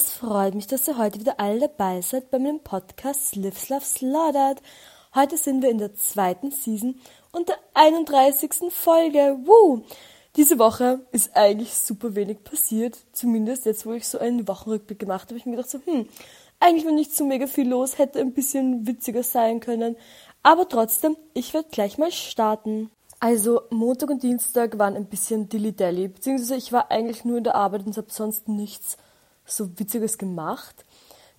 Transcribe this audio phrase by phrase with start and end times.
[0.00, 3.84] Es freut mich, dass ihr heute wieder alle dabei seid bei meinem Podcast Live Love
[3.84, 4.62] Slaughtered.
[5.12, 7.00] Heute sind wir in der zweiten Season
[7.32, 8.70] und der 31.
[8.70, 9.40] Folge.
[9.42, 9.82] Woo!
[10.36, 12.96] Diese Woche ist eigentlich super wenig passiert.
[13.12, 16.08] Zumindest jetzt, wo ich so einen Wochenrückblick gemacht habe, habe ich mir gedacht so, hm,
[16.60, 19.96] eigentlich war nicht so mega viel los, hätte ein bisschen witziger sein können.
[20.44, 22.92] Aber trotzdem, ich werde gleich mal starten.
[23.18, 27.56] Also Montag und Dienstag waren ein bisschen dilly-dally, beziehungsweise ich war eigentlich nur in der
[27.56, 28.96] Arbeit und habe sonst nichts
[29.48, 30.84] so Witziges gemacht.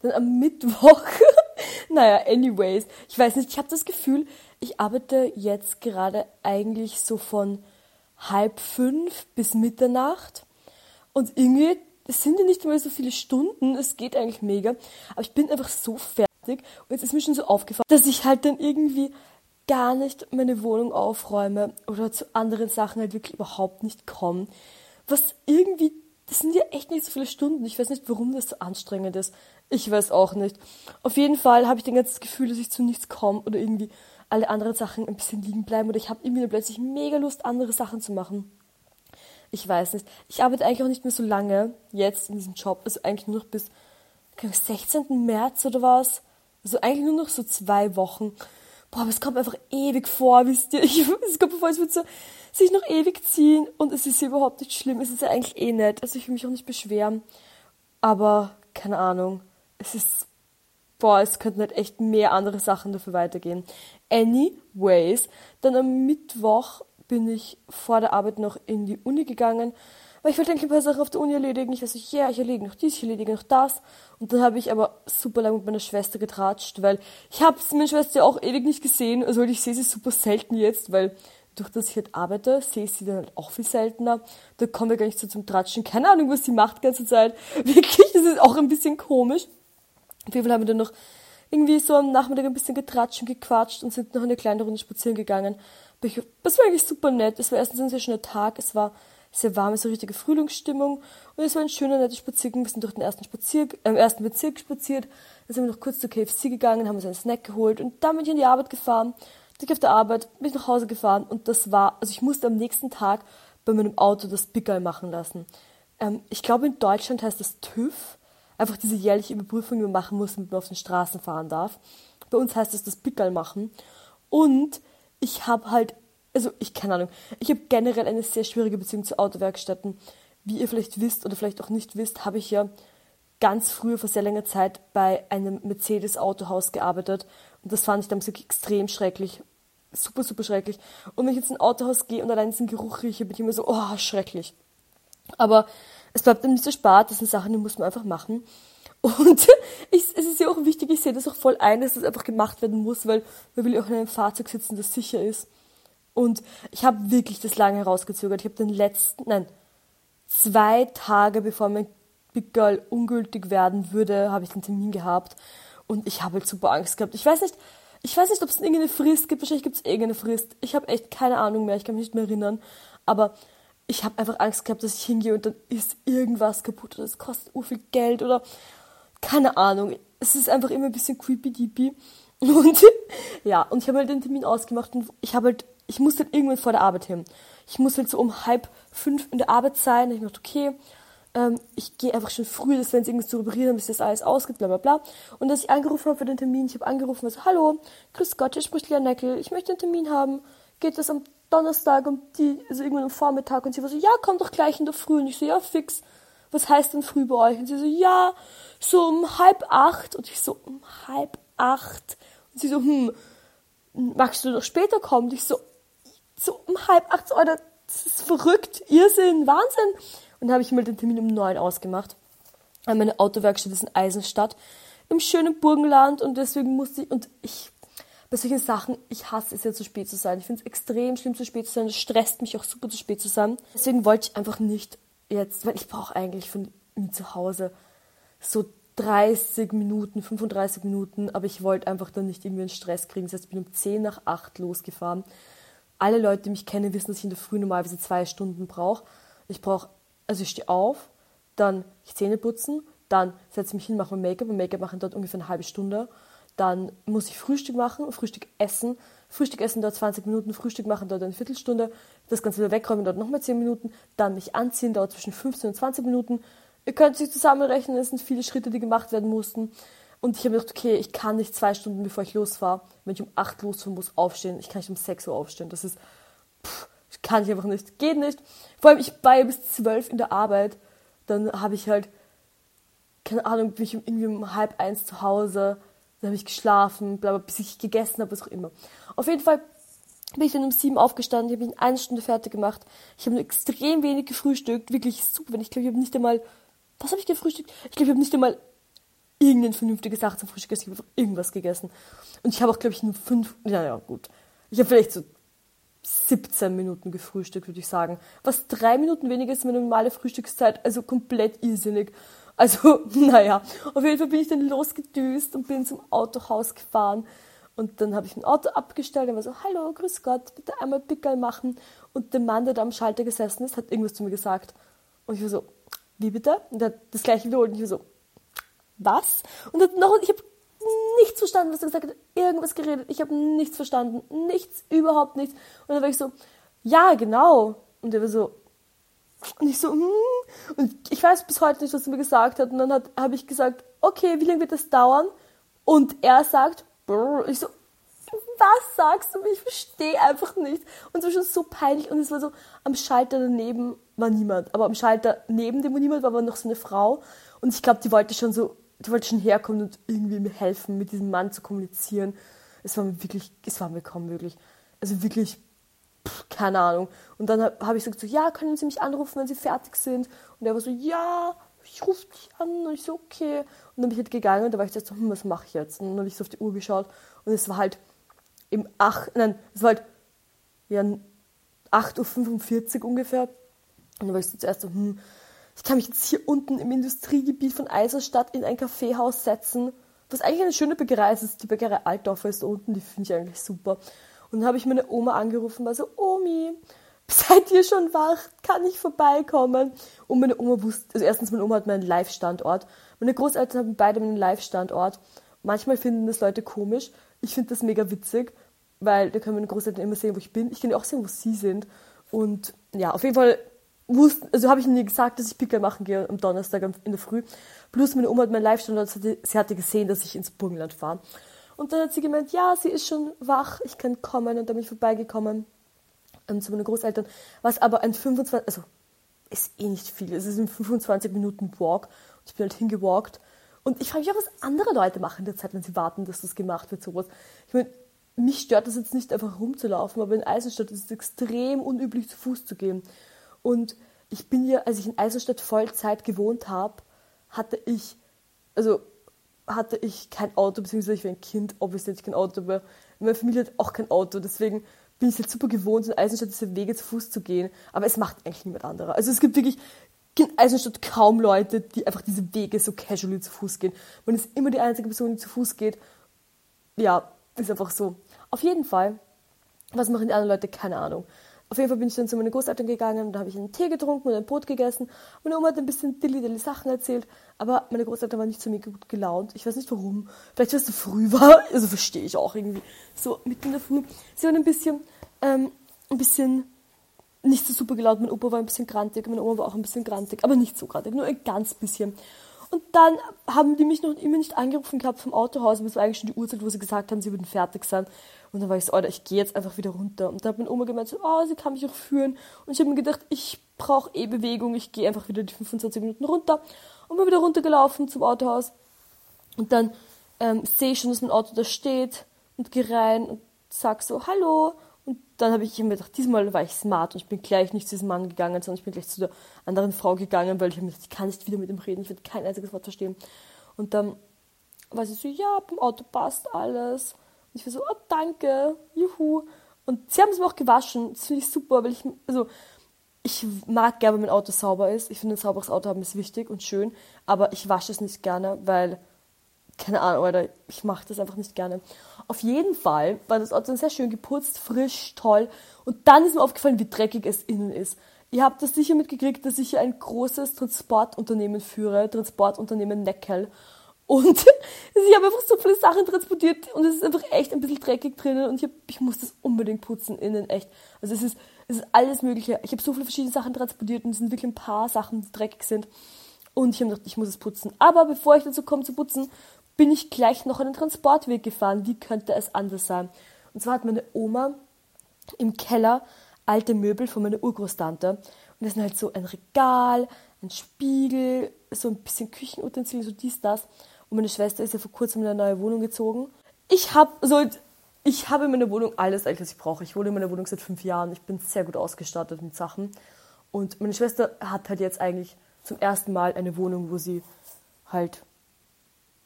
[0.01, 1.01] Dann am Mittwoch,
[1.89, 4.25] naja, anyways, ich weiß nicht, ich habe das Gefühl,
[4.59, 7.63] ich arbeite jetzt gerade eigentlich so von
[8.17, 10.45] halb fünf bis Mitternacht
[11.13, 14.75] und irgendwie, sind ja nicht mehr so viele Stunden, es geht eigentlich mega,
[15.11, 18.25] aber ich bin einfach so fertig und jetzt ist mir schon so aufgefallen, dass ich
[18.25, 19.11] halt dann irgendwie
[19.67, 24.47] gar nicht meine Wohnung aufräume oder zu anderen Sachen halt wirklich überhaupt nicht komme.
[25.07, 25.91] Was irgendwie,
[26.29, 27.65] das sind ja echt nicht so viele Stunden.
[27.65, 29.33] Ich weiß nicht, warum das so anstrengend ist.
[29.69, 30.57] Ich weiß auch nicht.
[31.03, 33.59] Auf jeden Fall habe ich dann ganz das Gefühl, dass ich zu nichts komme oder
[33.59, 33.89] irgendwie
[34.29, 37.73] alle anderen Sachen ein bisschen liegen bleiben oder ich habe irgendwie plötzlich mega Lust, andere
[37.73, 38.51] Sachen zu machen.
[39.51, 40.07] Ich weiß nicht.
[40.27, 42.81] Ich arbeite eigentlich auch nicht mehr so lange jetzt in diesem Job.
[42.85, 43.71] Also eigentlich nur noch bis
[44.39, 45.25] 16.
[45.25, 46.21] März oder was.
[46.63, 48.35] Also eigentlich nur noch so zwei Wochen
[48.91, 50.83] boah, aber es kommt einfach ewig vor, wisst ihr?
[50.83, 54.27] Es kommt mir vor, als würde es sich noch ewig ziehen und es ist ja
[54.27, 55.01] überhaupt nicht schlimm.
[55.01, 56.01] Es ist ja eigentlich eh nett.
[56.01, 57.23] Also ich will mich auch nicht beschweren.
[58.01, 59.41] Aber, keine Ahnung.
[59.77, 60.27] Es ist,
[60.97, 63.63] boah, es könnten halt echt mehr andere Sachen dafür weitergehen.
[64.09, 65.29] Anyways,
[65.61, 69.73] dann am Mittwoch bin ich vor der Arbeit noch in die Uni gegangen
[70.21, 71.71] weil ich wollte eigentlich ein paar Sachen auf der Uni erledigen.
[71.71, 73.81] Ich weiß nicht, ja, ich erledige noch dies, ich erledige noch das.
[74.19, 76.99] Und dann habe ich aber super lange mit meiner Schwester getratscht, weil
[77.31, 79.23] ich habe meine Schwester auch ewig nicht gesehen.
[79.23, 81.15] Also ich sehe sie super selten jetzt, weil
[81.55, 84.21] durch das ich halt arbeite, sehe ich sie dann halt auch viel seltener.
[84.57, 85.83] Da kommen wir gar nicht so zum Tratschen.
[85.83, 87.35] Keine Ahnung, was sie macht die ganze Zeit.
[87.55, 89.47] Wirklich, das ist auch ein bisschen komisch.
[90.27, 90.91] Auf jeden Fall haben wir dann noch
[91.51, 94.79] irgendwie so am Nachmittag ein bisschen getratscht und gequatscht und sind noch eine kleine Runde
[94.79, 95.55] spazieren gegangen.
[96.43, 97.39] Das war eigentlich super nett.
[97.39, 98.59] Es war erstens ein sehr schöner Tag.
[98.59, 98.93] Es war
[99.31, 101.01] sehr warme, so richtige Frühlingsstimmung.
[101.35, 102.63] Und es war ein schöner, netter Spaziergang.
[102.63, 105.05] Wir sind durch den ersten, Spazier äh, ersten Bezirk spaziert.
[105.47, 108.15] Dann sind wir noch kurz zur KFC gegangen, haben uns einen Snack geholt und dann
[108.15, 109.13] bin ich in die Arbeit gefahren.
[109.59, 112.47] Dann auf der Arbeit, bin ich nach Hause gefahren und das war, also ich musste
[112.47, 113.21] am nächsten Tag
[113.65, 115.45] bei meinem Auto das Pickel machen lassen.
[115.99, 118.17] Ähm, ich glaube, in Deutschland heißt das TÜV.
[118.57, 121.79] Einfach diese jährliche Überprüfung, die man machen muss, damit man auf den Straßen fahren darf.
[122.29, 123.71] Bei uns heißt das das Pickel machen.
[124.29, 124.81] Und
[125.19, 125.95] ich habe halt
[126.33, 127.09] also ich keine Ahnung,
[127.39, 129.97] ich habe generell eine sehr schwierige Beziehung zu Autowerkstätten.
[130.45, 132.69] Wie ihr vielleicht wisst oder vielleicht auch nicht wisst, habe ich ja
[133.39, 137.25] ganz früher vor sehr langer Zeit bei einem Mercedes-Autohaus gearbeitet
[137.63, 139.41] und das fand ich damals extrem schrecklich.
[139.91, 140.77] Super, super schrecklich.
[141.15, 143.39] Und wenn ich jetzt in ein Autohaus gehe und allein diesen Geruch rieche, bin ich
[143.39, 144.53] immer so, oh, schrecklich.
[145.37, 145.65] Aber
[146.13, 148.43] es bleibt dann nicht so spart, das sind Sachen, die muss man einfach machen.
[149.01, 149.47] Und
[149.91, 152.23] ich, es ist ja auch wichtig, ich sehe das auch voll ein, dass das einfach
[152.23, 153.23] gemacht werden muss, weil
[153.55, 155.47] man will ja auch in einem Fahrzeug sitzen, das sicher ist.
[156.19, 158.41] Und ich habe wirklich das lange herausgezögert.
[158.41, 159.45] Ich habe den letzten, nein,
[160.27, 161.87] zwei Tage bevor mein
[162.33, 165.37] Big Girl ungültig werden würde, habe ich den Termin gehabt.
[165.87, 167.15] Und ich habe halt super Angst gehabt.
[167.15, 167.55] Ich weiß nicht,
[168.03, 169.41] ich weiß nicht, ob es irgendeine Frist gibt.
[169.41, 170.57] Wahrscheinlich gibt es irgendeine Frist.
[170.59, 171.77] Ich habe echt keine Ahnung mehr.
[171.77, 172.61] Ich kann mich nicht mehr erinnern.
[173.05, 173.33] Aber
[173.87, 177.17] ich habe einfach Angst gehabt, dass ich hingehe und dann ist irgendwas kaputt oder es
[177.17, 178.43] kostet ur viel Geld oder
[179.21, 179.95] keine Ahnung.
[180.19, 181.95] Es ist einfach immer ein bisschen creepy deepy.
[182.41, 182.83] Und
[183.45, 186.27] ja, und ich habe halt den Termin ausgemacht und ich habe halt ich muss dann
[186.31, 187.25] irgendwann vor der Arbeit hin.
[187.67, 190.09] Ich muss halt so um halb fünf in der Arbeit sein.
[190.09, 190.75] Und ich dachte, okay,
[191.33, 194.21] ähm, ich gehe einfach schon früh, dass wenn es irgendwas zu reparieren, bis das alles
[194.21, 195.01] ausgeht, bla bla bla.
[195.39, 197.79] Und dass ich angerufen habe für den Termin, ich habe angerufen und so, hallo,
[198.13, 200.41] grüß Gott, hier spricht Lea Neckel, ich möchte einen Termin haben.
[200.79, 203.65] Geht das am Donnerstag um die, also irgendwann am Vormittag?
[203.65, 205.17] Und sie war so, ja, komm doch gleich in der Früh.
[205.19, 206.03] Und ich so, ja, fix.
[206.51, 207.57] Was heißt denn früh bei euch?
[207.57, 208.33] Und sie so, ja,
[208.79, 210.15] so um halb acht.
[210.15, 212.17] Und ich so, um halb acht.
[212.53, 213.11] Und sie so, hm,
[213.93, 215.27] magst du noch später kommen?
[215.27, 215.59] Und ich so,
[216.39, 217.57] so um halb acht, Euro,
[217.87, 220.01] das ist verrückt, Irrsinn, Wahnsinn.
[220.39, 222.15] Und dann habe ich mal den Termin um neun ausgemacht.
[222.85, 224.55] Meine Autowerkstatt ist in Eisenstadt,
[225.09, 227.71] im schönen Burgenland und deswegen musste ich, und ich,
[228.29, 230.39] bei solchen Sachen, ich hasse es ja zu spät zu sein.
[230.39, 231.87] Ich finde es extrem schlimm zu spät zu sein.
[231.87, 233.57] Es stresst mich auch super zu spät zu sein.
[233.73, 234.97] Deswegen wollte ich einfach nicht
[235.29, 237.71] jetzt, weil ich brauche eigentlich von mir zu Hause
[238.39, 238.65] so
[238.95, 243.25] 30 Minuten, 35 Minuten, aber ich wollte einfach dann nicht irgendwie einen Stress kriegen.
[243.25, 245.23] Das heißt, ich bin um 10 nach 8 losgefahren
[245.99, 249.03] alle Leute, die mich kennen, wissen, dass ich in der Früh normalerweise zwei Stunden brauche.
[249.47, 249.89] Ich brauche,
[250.27, 251.09] also ich stehe auf,
[251.55, 254.47] dann ich Zähne putzen, dann setze ich mich hin, mache mein Make-up.
[254.47, 256.07] Mein Make-up machen dort ungefähr eine halbe Stunde.
[256.55, 258.97] Dann muss ich Frühstück machen, Frühstück essen.
[259.29, 261.91] Frühstück essen dauert 20 Minuten, Frühstück machen dauert eine Viertelstunde.
[262.29, 263.91] Das Ganze wieder wegräumen dauert nochmal 10 Minuten.
[264.17, 266.41] Dann mich anziehen dauert zwischen 15 und 20 Minuten.
[266.85, 269.71] ihr könnt sich zusammenrechnen, es sind viele Schritte, die gemacht werden mussten.
[270.21, 273.21] Und ich habe gedacht, okay, ich kann nicht zwei Stunden, bevor ich losfahre, wenn ich
[273.21, 274.59] um acht losfahren muss, aufstehen.
[274.59, 275.69] Ich kann nicht um sechs Uhr aufstehen.
[275.69, 275.97] Das ist,
[276.65, 276.89] pff,
[277.21, 277.99] kann ich einfach nicht.
[277.99, 278.41] Geht nicht.
[278.79, 280.77] Vor allem, ich ja bis zwölf in der Arbeit.
[281.25, 282.09] Dann habe ich halt,
[283.23, 285.77] keine Ahnung, bin ich irgendwie um halb eins zu Hause.
[286.21, 288.71] Dann habe ich geschlafen, bla, bla, bis ich gegessen habe, was auch immer.
[289.15, 289.61] Auf jeden Fall
[290.33, 292.85] bin ich dann um sieben aufgestanden, ich habe in einer Stunde fertig gemacht.
[293.17, 295.55] Ich habe extrem wenig gefrühstückt, wirklich super.
[295.59, 296.41] Ich glaube, ich habe nicht einmal,
[296.99, 297.71] was habe ich gefrühstückt?
[297.85, 298.59] Ich glaube, ich habe nicht einmal
[299.39, 300.91] irgendeine vernünftige Sache zum Frühstück gegessen.
[300.91, 301.89] Ich habe irgendwas gegessen.
[302.43, 304.27] Und ich habe auch, glaube ich, nur fünf, ja, ja, gut.
[304.69, 305.23] Ich habe vielleicht so
[306.03, 308.19] 17 Minuten gefrühstückt, würde ich sagen.
[308.43, 312.11] Was drei Minuten weniger ist meine normale Frühstückszeit, also komplett irrsinnig.
[312.55, 313.61] Also, naja,
[313.93, 317.25] auf jeden Fall bin ich dann losgedüst und bin zum Autohaus gefahren.
[317.75, 320.99] Und dann habe ich mein Auto abgestellt und war so, hallo, grüß Gott, bitte einmal
[320.99, 321.77] Pickel machen.
[322.11, 324.73] Und der Mann, der da am Schalter gesessen ist, hat irgendwas zu mir gesagt.
[325.25, 325.63] Und ich war so,
[326.17, 326.57] wie bitte?
[326.71, 327.69] Und er hat das gleiche wiederholt.
[327.69, 328.01] Und ich war so,
[328.99, 329.43] was?
[329.71, 330.43] Und dann noch, ich habe
[331.21, 332.15] nichts verstanden, was er gesagt hat.
[332.35, 333.05] Irgendwas geredet.
[333.09, 334.23] Ich habe nichts verstanden.
[334.47, 335.53] Nichts, überhaupt nichts.
[335.87, 336.31] Und dann war ich so,
[336.83, 337.75] ja, genau.
[338.01, 338.53] Und er war so,
[339.59, 340.09] und ich so, hm.
[340.75, 342.71] Und ich weiß bis heute nicht, was er mir gesagt hat.
[342.71, 345.27] Und dann habe ich gesagt, okay, wie lange wird das dauern?
[345.85, 347.47] Und er sagt, brr.
[347.47, 347.67] ich so,
[348.31, 349.39] was sagst du?
[349.51, 350.83] Ich verstehe einfach nicht.
[351.11, 352.11] Und es war schon so peinlich.
[352.11, 352.51] Und es war so,
[352.83, 354.73] am Schalter daneben war niemand.
[354.75, 357.23] Aber am Schalter neben dem, wo niemand war, war noch so eine Frau.
[357.61, 360.97] Und ich glaube, die wollte schon so, die wollte schon herkommen und irgendwie mir helfen,
[360.97, 362.35] mit diesem Mann zu kommunizieren.
[362.83, 364.57] Es war mir wirklich, es war mir kaum möglich.
[365.01, 365.59] Also wirklich
[366.49, 367.07] keine Ahnung.
[367.37, 369.95] Und dann habe hab ich gesagt so, ja, können Sie mich anrufen, wenn Sie fertig
[369.95, 370.27] sind?
[370.59, 372.87] Und er war so, ja, ich rufe dich an.
[372.87, 373.59] Und ich so, okay.
[373.59, 375.73] Und dann bin ich halt gegangen und da war ich so, hm, was mache ich
[375.73, 375.99] jetzt?
[376.01, 377.07] Und dann habe ich so auf die Uhr geschaut
[377.45, 377.97] und es war halt
[378.69, 380.03] im 8, nein, es war halt
[380.89, 381.01] ja
[381.91, 383.43] 8.45 Uhr ungefähr.
[383.43, 385.19] Und dann war ich so zuerst so, hm,
[385.79, 389.93] ich kann mich jetzt hier unten im Industriegebiet von Eiserstadt in ein Kaffeehaus setzen,
[390.29, 391.41] was eigentlich eine schöne Bäckerei ist.
[391.41, 393.97] ist die Bäckerei Altdorfer ist da unten, die finde ich eigentlich super.
[394.51, 396.73] Und dann habe ich meine Oma angerufen, war so, Omi,
[397.29, 398.39] seid ihr schon wach?
[398.61, 399.93] Kann ich vorbeikommen?
[400.27, 402.85] Und meine Oma wusste, also erstens, meine Oma hat meinen Live-Standort.
[403.21, 405.17] Meine Großeltern haben beide meinen Live-Standort.
[405.63, 407.09] Manchmal finden das Leute komisch.
[407.39, 408.51] Ich finde das mega witzig,
[408.99, 410.73] weil da können meine Großeltern immer sehen, wo ich bin.
[410.73, 411.87] Ich kann ja auch sehen, wo sie sind.
[412.31, 413.57] Und ja, auf jeden Fall
[414.09, 417.17] wusste, also habe ich ihnen gesagt, dass ich Pickel machen gehe am Donnerstag in der
[417.17, 417.43] Früh.
[417.91, 421.19] Plus meine Oma hat meinen Live-Standort, sie hatte gesehen, dass ich ins Burgenland fahre.
[421.77, 424.57] Und dann hat sie gemeint, ja, sie ist schon wach, ich kann kommen.
[424.57, 425.65] Und dann bin ich vorbeigekommen
[426.49, 427.25] ähm, zu meinen Großeltern.
[427.61, 428.83] Was aber ein 25, also
[429.49, 430.33] ist eh nicht viel.
[430.33, 432.07] Es ist ein 25 Minuten Walk.
[432.07, 433.39] Und ich bin halt hingewalkt.
[433.83, 436.25] Und ich frage mich auch, was andere Leute machen in der Zeit, wenn sie warten,
[436.25, 437.27] dass das gemacht wird, sowas.
[437.67, 437.89] Ich meine,
[438.35, 442.37] mich stört das jetzt nicht einfach rumzulaufen, aber in Eisenstadt ist es extrem unüblich, zu
[442.37, 443.03] Fuß zu gehen.
[443.61, 443.95] Und
[444.29, 447.03] ich bin ja, als ich in Eisenstadt Vollzeit gewohnt habe,
[447.49, 448.15] hatte ich,
[448.75, 449.01] also
[449.67, 452.81] hatte ich kein Auto, beziehungsweise ich war ein Kind, obviously hatte ich kein Auto, aber
[453.19, 454.83] meine Familie hat auch kein Auto, deswegen
[455.19, 458.17] bin ich jetzt super gewohnt, in Eisenstadt diese Wege zu Fuß zu gehen, aber es
[458.17, 459.15] macht eigentlich niemand anderer.
[459.15, 459.77] Also es gibt wirklich
[460.37, 463.93] in Eisenstadt kaum Leute, die einfach diese Wege so casually zu Fuß gehen.
[464.25, 465.97] Man ist immer die einzige Person, die zu Fuß geht.
[466.95, 468.15] Ja, ist einfach so.
[468.49, 469.19] Auf jeden Fall,
[469.91, 470.69] was machen die anderen Leute?
[470.69, 471.25] Keine Ahnung.
[471.71, 473.71] Auf jeden Fall bin ich dann zu meinen Großeltern gegangen und da habe ich einen
[473.71, 475.07] Tee getrunken und ein Brot gegessen.
[475.43, 477.27] Meine Oma hat ein bisschen dilly-dilly Sachen erzählt,
[477.59, 479.51] aber meine Großeltern waren nicht zu mir gut gelaunt.
[479.53, 480.29] Ich weiß nicht warum.
[480.55, 481.61] Vielleicht, weil es so früh war.
[481.71, 482.81] Also verstehe ich auch irgendwie.
[483.13, 484.01] So mitten in der Früh.
[484.33, 485.01] Sie waren ein bisschen,
[485.43, 485.71] ähm,
[486.09, 486.63] ein bisschen
[487.43, 488.21] nicht so super gelaunt.
[488.21, 490.75] Mein Opa war ein bisschen grantig, meine Oma war auch ein bisschen grantig, aber nicht
[490.75, 492.15] so grantig, nur ein ganz bisschen.
[492.71, 496.03] Und dann haben die mich noch immer nicht angerufen gehabt vom Autohaus, aber es war
[496.03, 498.05] eigentlich schon die Uhrzeit, wo sie gesagt haben, sie würden fertig sein.
[498.51, 500.29] Und dann war ich so, Alter, ich gehe jetzt einfach wieder runter.
[500.29, 502.37] Und da hat meine Oma gemeint, so, oh, sie kann mich auch führen.
[502.65, 506.01] Und ich habe mir gedacht, ich brauche eh Bewegung, ich gehe einfach wieder die 25
[506.01, 506.61] Minuten runter.
[507.07, 508.71] Und bin wieder runtergelaufen zum Autohaus.
[509.57, 509.91] Und dann
[510.39, 512.25] ähm, sehe ich schon, dass mein Auto da steht
[512.57, 514.73] und gehe rein und sag so, hallo.
[515.39, 517.95] Dann habe ich mir gedacht, diesmal war ich smart und ich bin gleich nicht zu
[517.95, 519.29] diesem Mann gegangen, sondern ich bin gleich zu der
[519.65, 522.09] anderen Frau gegangen, weil ich mir gedacht, ich kann nicht wieder mit ihm reden, ich
[522.09, 523.15] werde kein einziges Wort verstehen.
[523.77, 524.17] Und dann
[524.91, 527.13] war sie so, ja, beim Auto passt alles.
[527.13, 529.43] Und ich war so, oh danke, juhu.
[529.85, 531.13] Und sie haben es mir auch gewaschen.
[531.13, 532.47] Das finde ich super, weil ich, also,
[533.23, 535.09] ich mag gerne, wenn mein Auto sauber ist.
[535.09, 536.93] Ich finde, ein sauberes Auto haben ist wichtig und schön.
[537.25, 538.99] Aber ich wasche es nicht gerne, weil,
[539.79, 541.81] keine Ahnung, oder ich mache das einfach nicht gerne.
[542.27, 545.49] Auf jeden Fall war das Auto sehr schön geputzt, frisch, toll.
[545.85, 547.97] Und dann ist mir aufgefallen, wie dreckig es innen ist.
[548.31, 553.49] Ihr habt das sicher mitgekriegt, dass ich hier ein großes Transportunternehmen führe, Transportunternehmen Neckel.
[554.05, 554.25] Und
[554.95, 558.17] ich habe einfach so viele Sachen transportiert und es ist einfach echt ein bisschen dreckig
[558.17, 560.69] drinnen und ich, hab, ich muss das unbedingt putzen innen, echt.
[561.01, 562.59] Also es ist, es ist alles Mögliche.
[562.63, 565.31] Ich habe so viele verschiedene Sachen transportiert und es sind wirklich ein paar Sachen, die
[565.31, 565.87] dreckig sind.
[566.53, 567.71] Und ich habe gedacht, ich muss es putzen.
[567.79, 569.29] Aber bevor ich dazu komme zu putzen,
[569.79, 571.87] bin ich gleich noch einen Transportweg gefahren.
[571.87, 573.07] Wie könnte es anders sein?
[573.53, 574.55] Und zwar hat meine Oma
[575.37, 576.01] im Keller
[576.45, 578.09] alte Möbel von meiner Urgroßtante.
[578.09, 578.19] Und
[578.59, 580.09] das sind halt so ein Regal,
[580.43, 583.69] ein Spiegel, so ein bisschen Küchenutensilien, so dies, das.
[584.09, 586.27] Und meine Schwester ist ja vor kurzem in eine neue Wohnung gezogen.
[586.67, 587.41] Ich habe so,
[588.03, 589.85] ich habe in meiner Wohnung alles was ich brauche.
[589.85, 591.13] Ich wohne in meiner Wohnung seit fünf Jahren.
[591.13, 592.91] Ich bin sehr gut ausgestattet mit Sachen.
[593.53, 597.23] Und meine Schwester hat halt jetzt eigentlich zum ersten Mal eine Wohnung, wo sie
[597.85, 598.25] halt,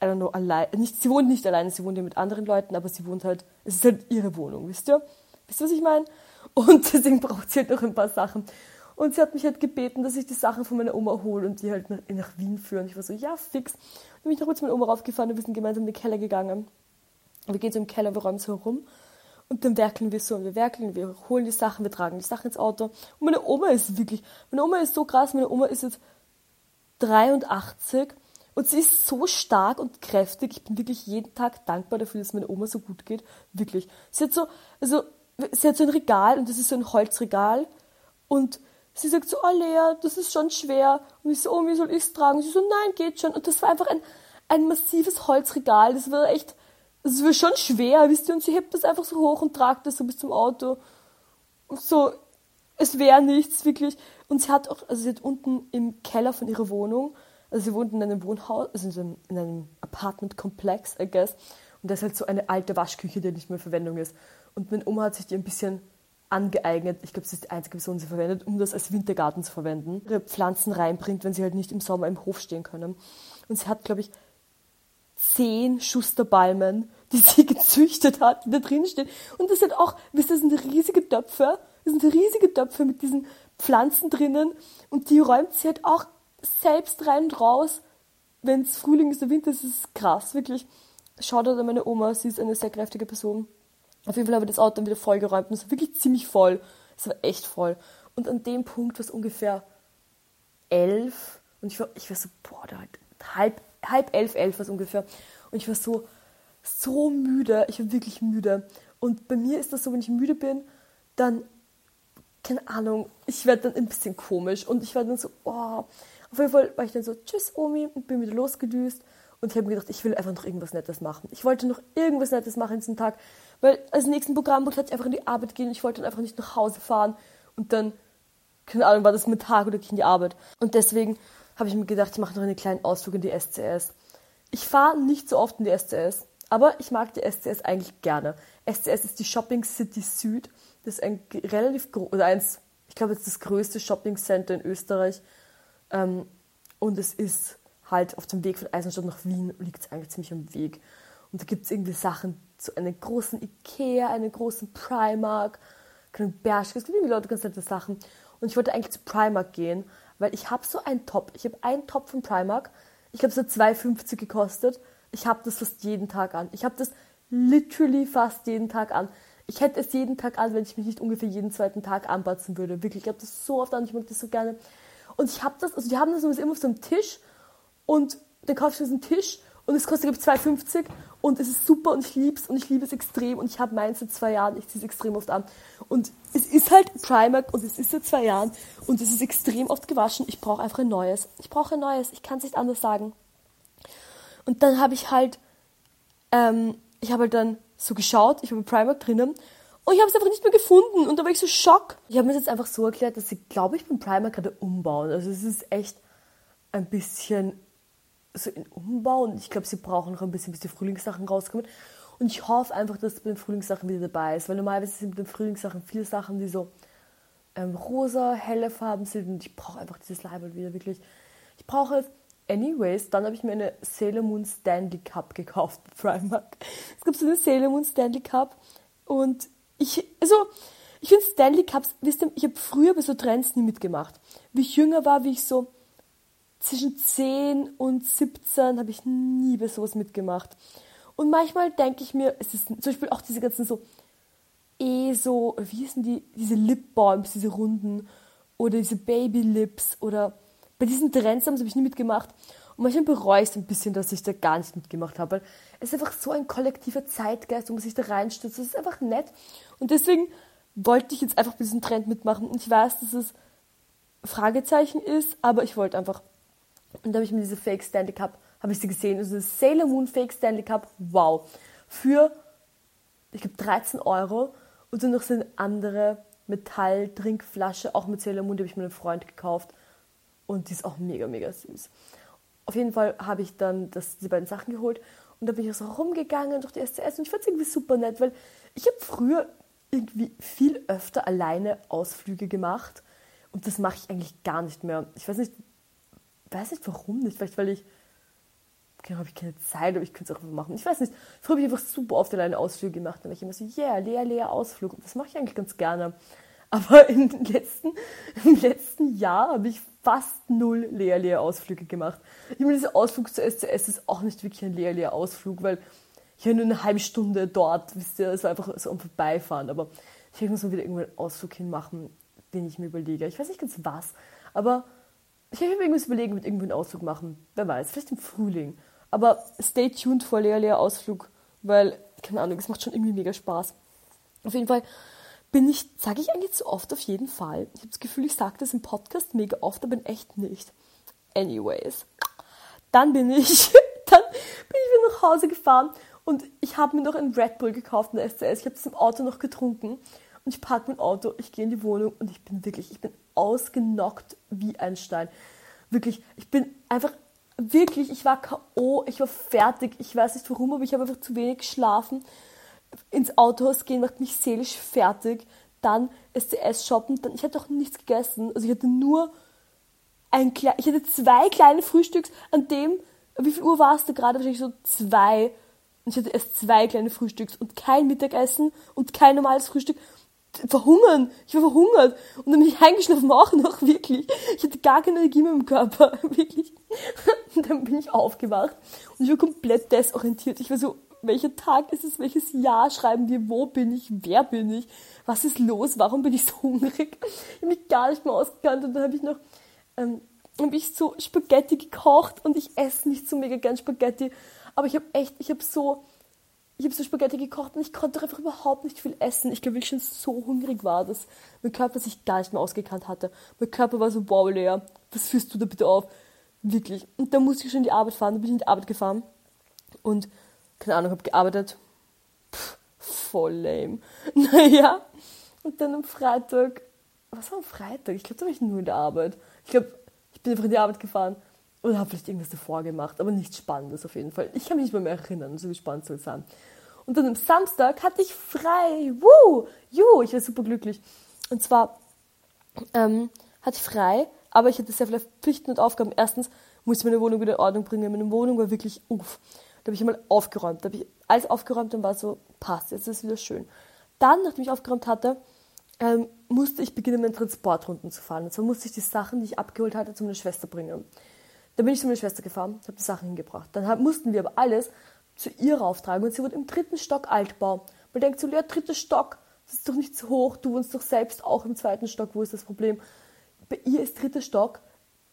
[0.04, 2.76] I don't know, allein, nicht, sie wohnt nicht alleine, sie wohnt ja mit anderen Leuten,
[2.76, 5.02] aber sie wohnt halt, es ist halt ihre Wohnung, wisst ihr?
[5.48, 6.06] Wisst ihr, was ich meine?
[6.54, 8.44] Und deswegen braucht sie halt noch ein paar Sachen.
[8.96, 11.62] Und sie hat mich halt gebeten, dass ich die Sachen von meiner Oma hole und
[11.62, 12.86] die halt nach, nach Wien führen.
[12.86, 13.74] Ich war so, ja, fix.
[13.74, 16.00] Und bin ich noch kurz mit meiner Oma raufgefahren und wir sind gemeinsam in den
[16.00, 16.68] Keller gegangen.
[17.48, 18.86] Wir gehen so im Keller, wir räumen so herum.
[19.50, 22.24] Und dann werkeln wir so und wir werkeln, wir holen die Sachen, wir tragen die
[22.24, 22.86] Sachen ins Auto.
[22.86, 26.00] Und meine Oma ist wirklich, meine Oma ist so krass, meine Oma ist jetzt
[27.00, 28.14] 83
[28.56, 30.58] und sie ist so stark und kräftig.
[30.58, 33.24] Ich bin wirklich jeden Tag dankbar dafür, dass meine Oma so gut geht.
[33.52, 33.88] Wirklich.
[34.12, 34.48] Sie hat so,
[34.80, 35.04] also,
[35.52, 37.68] sie hat so ein Regal und das ist so ein Holzregal
[38.28, 38.60] und
[38.94, 41.02] sie sagt so, oh Lea, das ist schon schwer.
[41.24, 42.42] Und ich so, oh, wie soll ich es tragen?
[42.42, 43.32] Sie so, nein, geht schon.
[43.32, 44.02] Und das war einfach ein,
[44.48, 45.94] ein massives Holzregal.
[45.94, 46.56] Das war echt,
[47.02, 48.36] das war schon schwer, wisst ihr?
[48.36, 50.78] Und sie hebt das einfach so hoch und tragt das so bis zum Auto.
[51.68, 52.12] Und so,
[52.78, 53.98] es wäre nichts, wirklich.
[54.28, 57.16] Und sie hat auch, also sie hat unten im Keller von ihrer Wohnung,
[57.54, 61.36] also sie wohnt in einem Wohnhaus, also in einem, in einem Apartment-Komplex, I guess.
[61.84, 64.16] Und da ist halt so eine alte Waschküche, die nicht mehr in Verwendung ist.
[64.56, 65.82] Und meine Oma hat sich die ein bisschen
[66.30, 67.00] angeeignet.
[67.04, 69.52] Ich glaube, sie ist die einzige Person, die sie verwendet, um das als Wintergarten zu
[69.52, 70.02] verwenden.
[70.06, 72.96] Ihre Pflanzen reinbringt, wenn sie halt nicht im Sommer im Hof stehen können.
[73.48, 74.10] Und sie hat, glaube ich,
[75.16, 79.08] zehn Schusterbalmen, die sie gezüchtet hat, die da drin stehen.
[79.38, 81.60] Und das sind auch, wisst ihr, das sind riesige Töpfe.
[81.86, 83.28] Das sind riesige Töpfe mit diesen
[83.60, 84.54] Pflanzen drinnen.
[84.90, 86.08] Und die räumt sie halt auch
[86.62, 87.82] selbst rein und raus.
[88.42, 90.66] Wenn es Frühling ist, der Winter ist, ist es krass, wirklich.
[91.20, 93.48] Schaut an meine Oma, sie ist eine sehr kräftige Person.
[94.06, 96.28] Auf jeden Fall habe ich das Auto dann wieder vollgeräumt und es war wirklich ziemlich
[96.28, 96.60] voll.
[96.98, 97.78] Es war echt voll.
[98.16, 99.64] Und an dem Punkt war es ungefähr
[100.70, 103.00] elf und ich war, ich war so, boah, da halt
[103.36, 105.06] halb, halb elf, elf war es ungefähr.
[105.52, 106.08] Und ich war so,
[106.62, 107.66] so müde.
[107.70, 108.68] Ich war wirklich müde.
[109.00, 110.64] Und bei mir ist das so, wenn ich müde bin,
[111.16, 111.44] dann,
[112.44, 115.86] keine Ahnung, ich werde dann ein bisschen komisch und ich war dann so, oh,
[116.34, 119.04] auf jeden Fall war ich dann so, tschüss Omi und bin wieder losgedüst.
[119.40, 121.30] Und ich habe mir gedacht, ich will einfach noch irgendwas Nettes machen.
[121.32, 123.18] Ich wollte noch irgendwas Nettes machen in diesem Tag,
[123.62, 125.70] weil als nächsten Programmpunkt hatte ich einfach in die Arbeit gehen.
[125.70, 127.16] Ich wollte dann einfach nicht nach Hause fahren
[127.56, 127.94] und dann,
[128.66, 130.36] keine Ahnung, war das mit Tag oder in die Arbeit.
[130.60, 131.20] Und deswegen
[131.56, 133.94] habe ich mir gedacht, ich mache noch einen kleinen Ausflug in die SCS.
[134.50, 138.36] Ich fahre nicht so oft in die SCS, aber ich mag die SCS eigentlich gerne.
[138.66, 140.50] SCS ist die Shopping City Süd.
[140.84, 144.62] Das ist ein relativ groß, oder eins, ich glaube, ist das größte Shopping Center in
[144.62, 145.22] Österreich.
[145.94, 146.28] Ähm,
[146.80, 147.60] und es ist
[147.90, 150.82] halt auf dem Weg von Eisenstadt nach Wien liegt es eigentlich ziemlich am Weg.
[151.32, 155.60] Und da gibt es irgendwie Sachen zu einem großen Ikea, einem großen Primark,
[156.12, 157.98] keinen Bershka, es gibt irgendwie Leute ganz nette Sachen.
[158.40, 159.86] Und ich wollte eigentlich zu Primark gehen,
[160.20, 161.32] weil ich habe so einen Top.
[161.36, 162.72] Ich habe einen Top von Primark.
[163.12, 164.80] Ich glaube, es hat 2,50 gekostet.
[165.12, 166.50] Ich habe das fast jeden Tag an.
[166.52, 166.92] Ich habe das
[167.30, 169.10] literally fast jeden Tag an.
[169.48, 172.58] Ich hätte es jeden Tag an, wenn ich mich nicht ungefähr jeden zweiten Tag anpatzen
[172.58, 172.84] würde.
[172.84, 173.84] Wirklich, ich habe das so oft an.
[173.84, 174.56] Ich mag das so gerne.
[175.16, 177.20] Und ich habe das, also die haben das immer auf so einem Tisch
[177.86, 180.86] und dann kaufst du diesen Tisch und es kostet, glaube ich, 2,50
[181.22, 183.60] und es ist super und ich liebe es und ich liebe es extrem und ich
[183.60, 185.46] habe meins seit zwei Jahren, ich ziehe es extrem oft an.
[185.88, 188.52] Und es ist halt Primark und es ist seit zwei Jahren
[188.88, 190.26] und es ist extrem oft gewaschen.
[190.28, 191.30] Ich brauche einfach ein neues.
[191.40, 193.14] Ich brauche ein neues, ich kann es nicht anders sagen.
[194.46, 195.40] Und dann habe ich halt,
[196.34, 199.34] ähm, ich habe halt dann so geschaut, ich habe Primark drinnen
[199.86, 201.98] und ich habe es einfach nicht mehr gefunden und da war ich so schock.
[202.08, 205.12] Ich habe mir jetzt einfach so erklärt, dass sie, glaube ich, beim Primark gerade umbauen.
[205.12, 205.98] Also es ist echt
[206.72, 207.60] ein bisschen
[208.34, 211.68] so in Umbau und ich glaube, sie brauchen noch ein bisschen, bis die Frühlingssachen rauskommen.
[212.20, 215.18] Und ich hoffe einfach, dass bei den Frühlingssachen wieder dabei ist, weil normalerweise sind mit
[215.18, 216.72] den Frühlingssachen viele Sachen, die so
[217.56, 221.02] ähm, rosa, helle Farben sind und ich brauche einfach dieses Label wieder wirklich.
[221.58, 222.06] Ich brauche es
[222.50, 223.10] anyways.
[223.10, 226.58] Dann habe ich mir eine Sailor Moon Stanley Cup gekauft Primark.
[226.98, 228.58] Es gibt so eine Sailor Moon Stanley Cup
[229.06, 229.50] und
[229.84, 230.36] ich, also,
[231.02, 234.16] ich finde Stanley Cups, wisst ihr, ich habe früher bei so Trends nie mitgemacht.
[234.54, 235.68] Wie ich jünger war, wie ich so
[236.60, 240.56] zwischen 10 und 17 habe ich nie bei sowas mitgemacht.
[241.16, 243.82] Und manchmal denke ich mir, es ist zum Beispiel auch diese ganzen so,
[244.80, 248.08] eh so, wie hießen die, diese Lip Balms, diese runden,
[248.58, 250.38] oder diese Baby Lips, oder
[250.80, 252.30] bei diesen Trends habe ich nie mitgemacht.
[252.76, 255.42] Und manchmal bereue ich es ein bisschen, dass ich da gar nicht mitgemacht habe, weil
[255.80, 258.58] es ist einfach so ein kollektiver Zeitgeist, wo man sich da reinstürzt.
[258.58, 259.32] Das ist einfach nett.
[259.80, 260.28] Und deswegen
[260.76, 262.48] wollte ich jetzt einfach bei diesem Trend mitmachen.
[262.48, 263.34] Und ich weiß, dass es
[264.24, 266.22] Fragezeichen ist, aber ich wollte einfach
[267.04, 269.60] Und da habe ich mir diese Fake Stanley Cup, habe ich sie gesehen, also das
[269.60, 271.50] Sailor Moon Fake Stanley Cup, wow.
[271.88, 272.32] Für,
[273.32, 274.54] ich glaube, 13 Euro.
[274.92, 278.84] Und dann noch so eine andere Metall-Trinkflasche, auch mit Sailor Moon, die habe ich mir
[278.84, 279.74] einem Freund gekauft.
[280.46, 281.90] Und die ist auch mega, mega süß.
[282.66, 285.02] Auf jeden Fall habe ich dann das, die beiden Sachen geholt
[285.40, 287.98] und da bin ich so rumgegangen durch die SCS und ich fand es irgendwie super
[287.98, 288.32] nett, weil
[288.76, 289.50] ich habe früher
[289.92, 293.04] irgendwie viel öfter alleine Ausflüge gemacht
[293.52, 295.08] und das mache ich eigentlich gar nicht mehr.
[295.16, 295.52] Ich weiß nicht,
[296.52, 297.86] weiß nicht warum nicht, vielleicht weil ich
[299.04, 300.76] genau, habe ich keine Zeit, aber ich könnte es auch einfach machen.
[300.76, 301.14] Ich weiß nicht.
[301.42, 303.20] Früher habe ich einfach super oft alleine Ausflüge gemacht.
[303.22, 304.94] Dann war ich immer so, yeah, leer, leer Ausflug.
[304.94, 306.14] Und das mache ich eigentlich ganz gerne.
[306.70, 307.92] Aber im letzten,
[308.46, 312.20] im letzten Jahr habe ich fast null Leer-Leer-Ausflüge gemacht.
[312.52, 315.80] Ich meine, dieser Ausflug zur SCS ist auch nicht wirklich ein Leer-Leer-Ausflug, weil
[316.38, 319.70] ich war nur eine halbe Stunde dort, wisst ihr, es war einfach so am Vorbeifahren.
[319.70, 319.88] Aber
[320.36, 322.10] ich uns mal wieder irgendwann einen Ausflug hinmachen,
[322.54, 323.26] den ich mir überlege.
[323.28, 324.14] Ich weiß nicht ganz was,
[324.54, 324.84] aber
[325.52, 327.38] ich habe mir irgendwas überlegen, mit irgendwo einen Ausflug machen.
[327.56, 328.78] Wer weiß, vielleicht im Frühling.
[329.12, 331.30] Aber stay tuned vor Leer-Leer-Ausflug,
[331.62, 333.74] weil, keine Ahnung, es macht schon irgendwie mega Spaß.
[334.44, 334.82] Auf jeden Fall
[335.54, 337.68] bin ich, sage ich eigentlich zu oft auf jeden Fall.
[337.76, 340.74] Ich habe das Gefühl, ich sage das im Podcast mega oft, aber in echt nicht.
[341.36, 342.06] Anyways.
[342.92, 343.72] Dann bin ich,
[344.08, 345.92] dann bin ich wieder nach Hause gefahren
[346.26, 348.62] und ich habe mir noch ein Red Bull gekauft in der SCS.
[348.62, 350.00] Ich habe das im Auto noch getrunken
[350.44, 353.00] und ich parke mein Auto, ich gehe in die Wohnung und ich bin wirklich, ich
[353.00, 355.30] bin ausgenockt wie ein Stein.
[355.92, 357.12] Wirklich, ich bin einfach,
[357.58, 359.96] wirklich, ich war K.O., ich war fertig.
[360.00, 362.26] Ich weiß nicht warum, aber ich habe einfach zu wenig geschlafen
[363.12, 365.46] ins Autohaus gehen macht mich seelisch fertig.
[365.82, 368.52] Dann SCS shoppen, dann ich hatte auch nichts gegessen.
[368.56, 369.34] Also ich hatte nur
[370.32, 373.00] ein klein, ich hatte zwei kleine Frühstücks an dem,
[373.38, 374.40] wie viel Uhr war es da gerade?
[374.40, 375.52] Wahrscheinlich so zwei.
[376.06, 379.98] Und ich hatte erst zwei kleine Frühstücks und kein Mittagessen und kein normales Frühstück.
[380.68, 381.32] Verhungern.
[381.48, 382.16] Ich war verhungert.
[382.38, 384.28] Und dann bin ich eingeschlafen auch noch, wirklich.
[384.56, 386.74] Ich hatte gar keine Energie mehr im Körper, wirklich.
[387.56, 388.76] Und dann bin ich aufgewacht
[389.18, 390.60] und ich war komplett desorientiert.
[390.60, 394.44] Ich war so, welcher Tag ist es, welches Jahr schreiben wir, wo bin ich, wer
[394.44, 394.88] bin ich,
[395.26, 397.18] was ist los, warum bin ich so hungrig.
[397.22, 399.38] Ich habe mich gar nicht mehr ausgekannt und dann habe ich noch
[399.98, 400.22] ähm,
[400.60, 404.32] habe ich so Spaghetti gekocht und ich esse nicht so mega gern Spaghetti,
[404.76, 406.04] aber ich habe echt, ich habe so
[406.78, 409.52] ich so Spaghetti gekocht und ich konnte einfach überhaupt nicht viel essen.
[409.52, 411.28] Ich glaube, ich schon so hungrig war, dass
[411.62, 413.32] mein Körper sich gar nicht mehr ausgekannt hatte.
[413.60, 414.78] Mein Körper war so, wow, Lea,
[415.12, 416.08] was führst du da bitte auf?
[416.62, 417.08] Wirklich.
[417.18, 418.88] Und dann musste ich schon in die Arbeit fahren, dann bin ich in die Arbeit
[418.88, 419.24] gefahren
[420.02, 420.28] und
[420.84, 421.78] keine Ahnung, habe gearbeitet.
[422.54, 424.00] Pff, voll lame.
[424.36, 425.02] Naja,
[425.64, 426.82] und dann am Freitag,
[427.32, 428.16] was war am Freitag?
[428.16, 429.38] Ich glaube, da war ich nur in der Arbeit.
[429.66, 429.88] Ich glaube,
[430.34, 431.36] ich bin einfach in die Arbeit gefahren
[431.82, 434.50] und habe vielleicht irgendwas davor gemacht, aber nichts Spannendes auf jeden Fall.
[434.54, 436.44] Ich kann mich nicht mehr, erinnern, so wie spannend soll es sein.
[437.06, 439.14] Und dann am Samstag hatte ich frei.
[439.20, 439.68] Woo!
[439.90, 441.02] Ju, ich war super glücklich.
[441.50, 442.00] Und zwar
[442.94, 443.30] ähm,
[443.62, 446.12] hatte ich frei, aber ich hatte sehr viele Pflichten und Aufgaben.
[446.16, 446.50] Erstens
[446.86, 448.12] musste ich meine Wohnung wieder in Ordnung bringen.
[448.12, 449.40] Meine Wohnung war wirklich uff.
[449.84, 450.82] Da habe ich einmal aufgeräumt.
[450.82, 453.68] Da habe ich alles aufgeräumt und war so, passt, jetzt ist es wieder schön.
[454.20, 455.42] Dann, nachdem ich aufgeräumt hatte,
[456.00, 458.46] ähm, musste ich beginnen, meinen Transportrunden zu fahren.
[458.46, 461.06] Und zwar musste ich die Sachen, die ich abgeholt hatte, zu meiner Schwester bringen.
[461.76, 463.70] Dann bin ich zu meiner Schwester gefahren, habe die Sachen hingebracht.
[463.74, 464.90] Dann hab, mussten wir aber alles
[465.36, 467.86] zu ihr auftragen und sie wohnt im dritten Stock Altbau.
[468.14, 471.02] Man denkt so, ja, dritter Stock, das ist doch nicht zu hoch, du wohnst doch
[471.02, 473.02] selbst auch im zweiten Stock, wo ist das Problem?
[473.70, 474.82] Bei ihr ist dritter Stock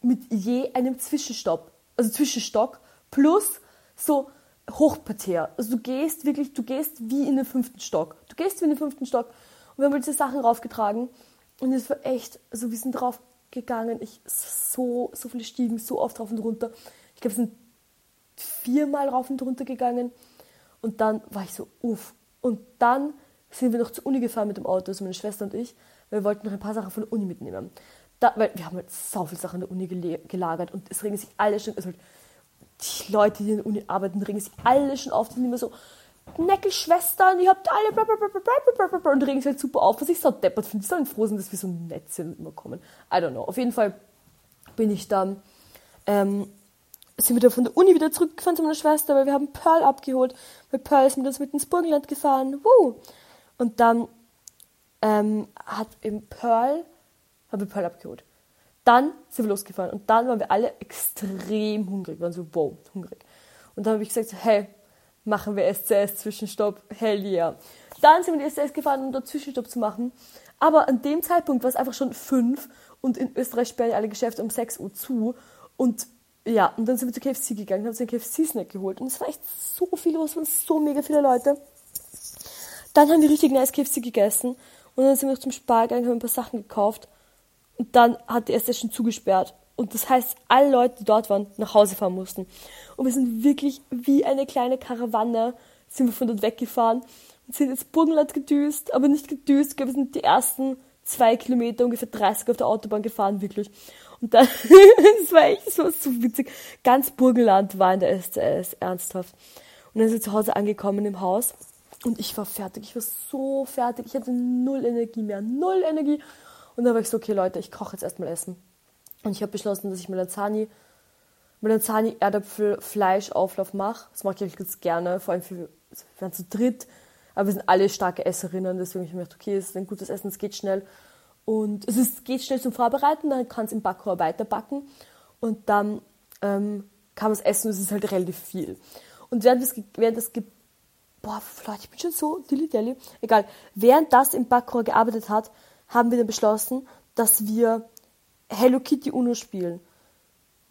[0.01, 2.79] mit je einem Zwischenstopp, also Zwischenstock
[3.11, 3.61] plus
[3.95, 4.29] so
[4.71, 5.49] Hochparterre.
[5.57, 8.15] Also du gehst wirklich, du gehst wie in den fünften Stock.
[8.29, 9.27] Du gehst wie in den fünften Stock.
[9.27, 11.09] Und wir haben diese Sachen raufgetragen.
[11.59, 13.99] Und es war echt, also wir sind drauf gegangen.
[14.01, 16.71] Ich so, so viele Stiegen, so oft rauf und runter.
[17.15, 17.55] Ich glaube, wir sind
[18.35, 20.11] viermal rauf und runter gegangen.
[20.81, 22.13] Und dann war ich so, uff.
[22.41, 23.13] Und dann
[23.51, 25.75] sind wir noch zur Uni gefahren mit dem Auto, also meine Schwester und ich,
[26.09, 27.69] weil wir wollten noch ein paar Sachen von der Uni mitnehmen.
[28.19, 29.87] Da, weil wir haben halt so viele Sachen in der Uni
[30.27, 31.97] gelagert und es regen sich alle schon, also halt
[32.81, 35.57] die Leute, die in der Uni arbeiten, regen sich alle schon auf, die sind immer
[35.57, 35.71] so,
[36.37, 40.65] Neckelschwestern, ihr habt alle blablabla und regen sich halt super auf, was ich so deppert
[40.65, 40.83] finde.
[40.83, 42.79] Die sollen froh sein, dass wir so nett sind und immer kommen.
[43.11, 43.43] I don't know.
[43.43, 43.93] Auf jeden Fall
[44.75, 45.41] bin ich dann,
[46.05, 46.49] ähm,
[47.17, 49.83] sind wir dann von der Uni wieder zurückgefahren zu meiner Schwester, weil wir haben Pearl
[49.83, 50.33] abgeholt,
[50.69, 52.61] weil Pearl ist mit uns mit ins Burgenland gefahren.
[52.63, 52.95] Woo!
[53.57, 54.07] Und dann
[55.01, 56.85] ähm, hat eben Pearl,
[57.51, 58.23] haben wir Pearl abgeholt.
[58.83, 62.73] Dann sind wir losgefahren und dann waren wir alle extrem hungrig, wir waren so, wow,
[62.93, 63.23] hungrig.
[63.75, 64.67] Und dann habe ich gesagt, hey,
[65.23, 67.55] machen wir SCS Zwischenstopp, hell yeah.
[68.01, 70.11] Dann sind wir in die SCS gefahren, um dort Zwischenstopp zu machen.
[70.59, 72.69] Aber an dem Zeitpunkt war es einfach schon fünf
[73.01, 75.35] und in Österreich sperren alle Geschäfte um 6 Uhr zu.
[75.77, 76.07] Und
[76.45, 79.01] ja, und dann sind wir zu KFC gegangen, haben uns einen KFC-Snack geholt.
[79.01, 81.57] Und es war echt so viel los, waren so mega viele Leute.
[82.93, 84.55] Dann haben wir richtig nice KFC gegessen.
[84.95, 87.07] Und dann sind wir noch zum Spar gegangen, haben ein paar Sachen gekauft.
[87.81, 89.55] Und dann hat die schon zugesperrt.
[89.75, 92.45] Und das heißt, alle Leute, die dort waren, nach Hause fahren mussten.
[92.95, 95.55] Und wir sind wirklich wie eine kleine Karawane,
[95.89, 97.01] sind wir von dort weggefahren
[97.47, 102.07] und sind ins Burgenland gedüst, aber nicht gedüst, wir sind die ersten zwei Kilometer, ungefähr
[102.07, 103.71] 30 auf der Autobahn gefahren, wirklich.
[104.21, 104.47] Und dann,
[105.19, 106.51] das war echt so, so witzig.
[106.83, 109.33] Ganz Burgenland war in der SCS, ernsthaft.
[109.95, 111.55] Und dann sind wir zu Hause angekommen im Haus.
[112.05, 112.83] Und ich war fertig.
[112.83, 114.05] Ich war so fertig.
[114.05, 115.41] Ich hatte null Energie mehr.
[115.41, 116.19] Null Energie.
[116.81, 118.55] Und dann war ich so, okay, Leute, ich koche jetzt erstmal Essen.
[119.23, 120.67] Und ich habe beschlossen, dass ich Melanzani,
[121.59, 124.09] Melanzani Erdäpfel Fleischauflauf mache.
[124.11, 125.67] Das mache ich ganz gerne, vor allem für, wir
[126.17, 126.87] waren zu dritt.
[127.35, 129.85] Aber wir sind alle starke Esserinnen, deswegen habe ich mir gedacht, okay, es ist ein
[129.85, 130.83] gutes Essen, es geht schnell.
[131.45, 134.87] Und es ist, geht schnell zum Vorbereiten, dann kann es im Backrohr weiterbacken.
[135.39, 136.01] Und dann
[136.41, 138.75] ähm, kann man es essen und es ist halt relativ viel.
[139.29, 140.31] Und während das, während das
[141.21, 142.95] boah, vielleicht, ich bin schon so dilly dally.
[143.21, 143.45] Egal.
[143.75, 145.51] Während das im Backrohr gearbeitet hat,
[145.91, 147.87] haben wir dann beschlossen, dass wir
[148.49, 149.79] Hello Kitty Uno spielen.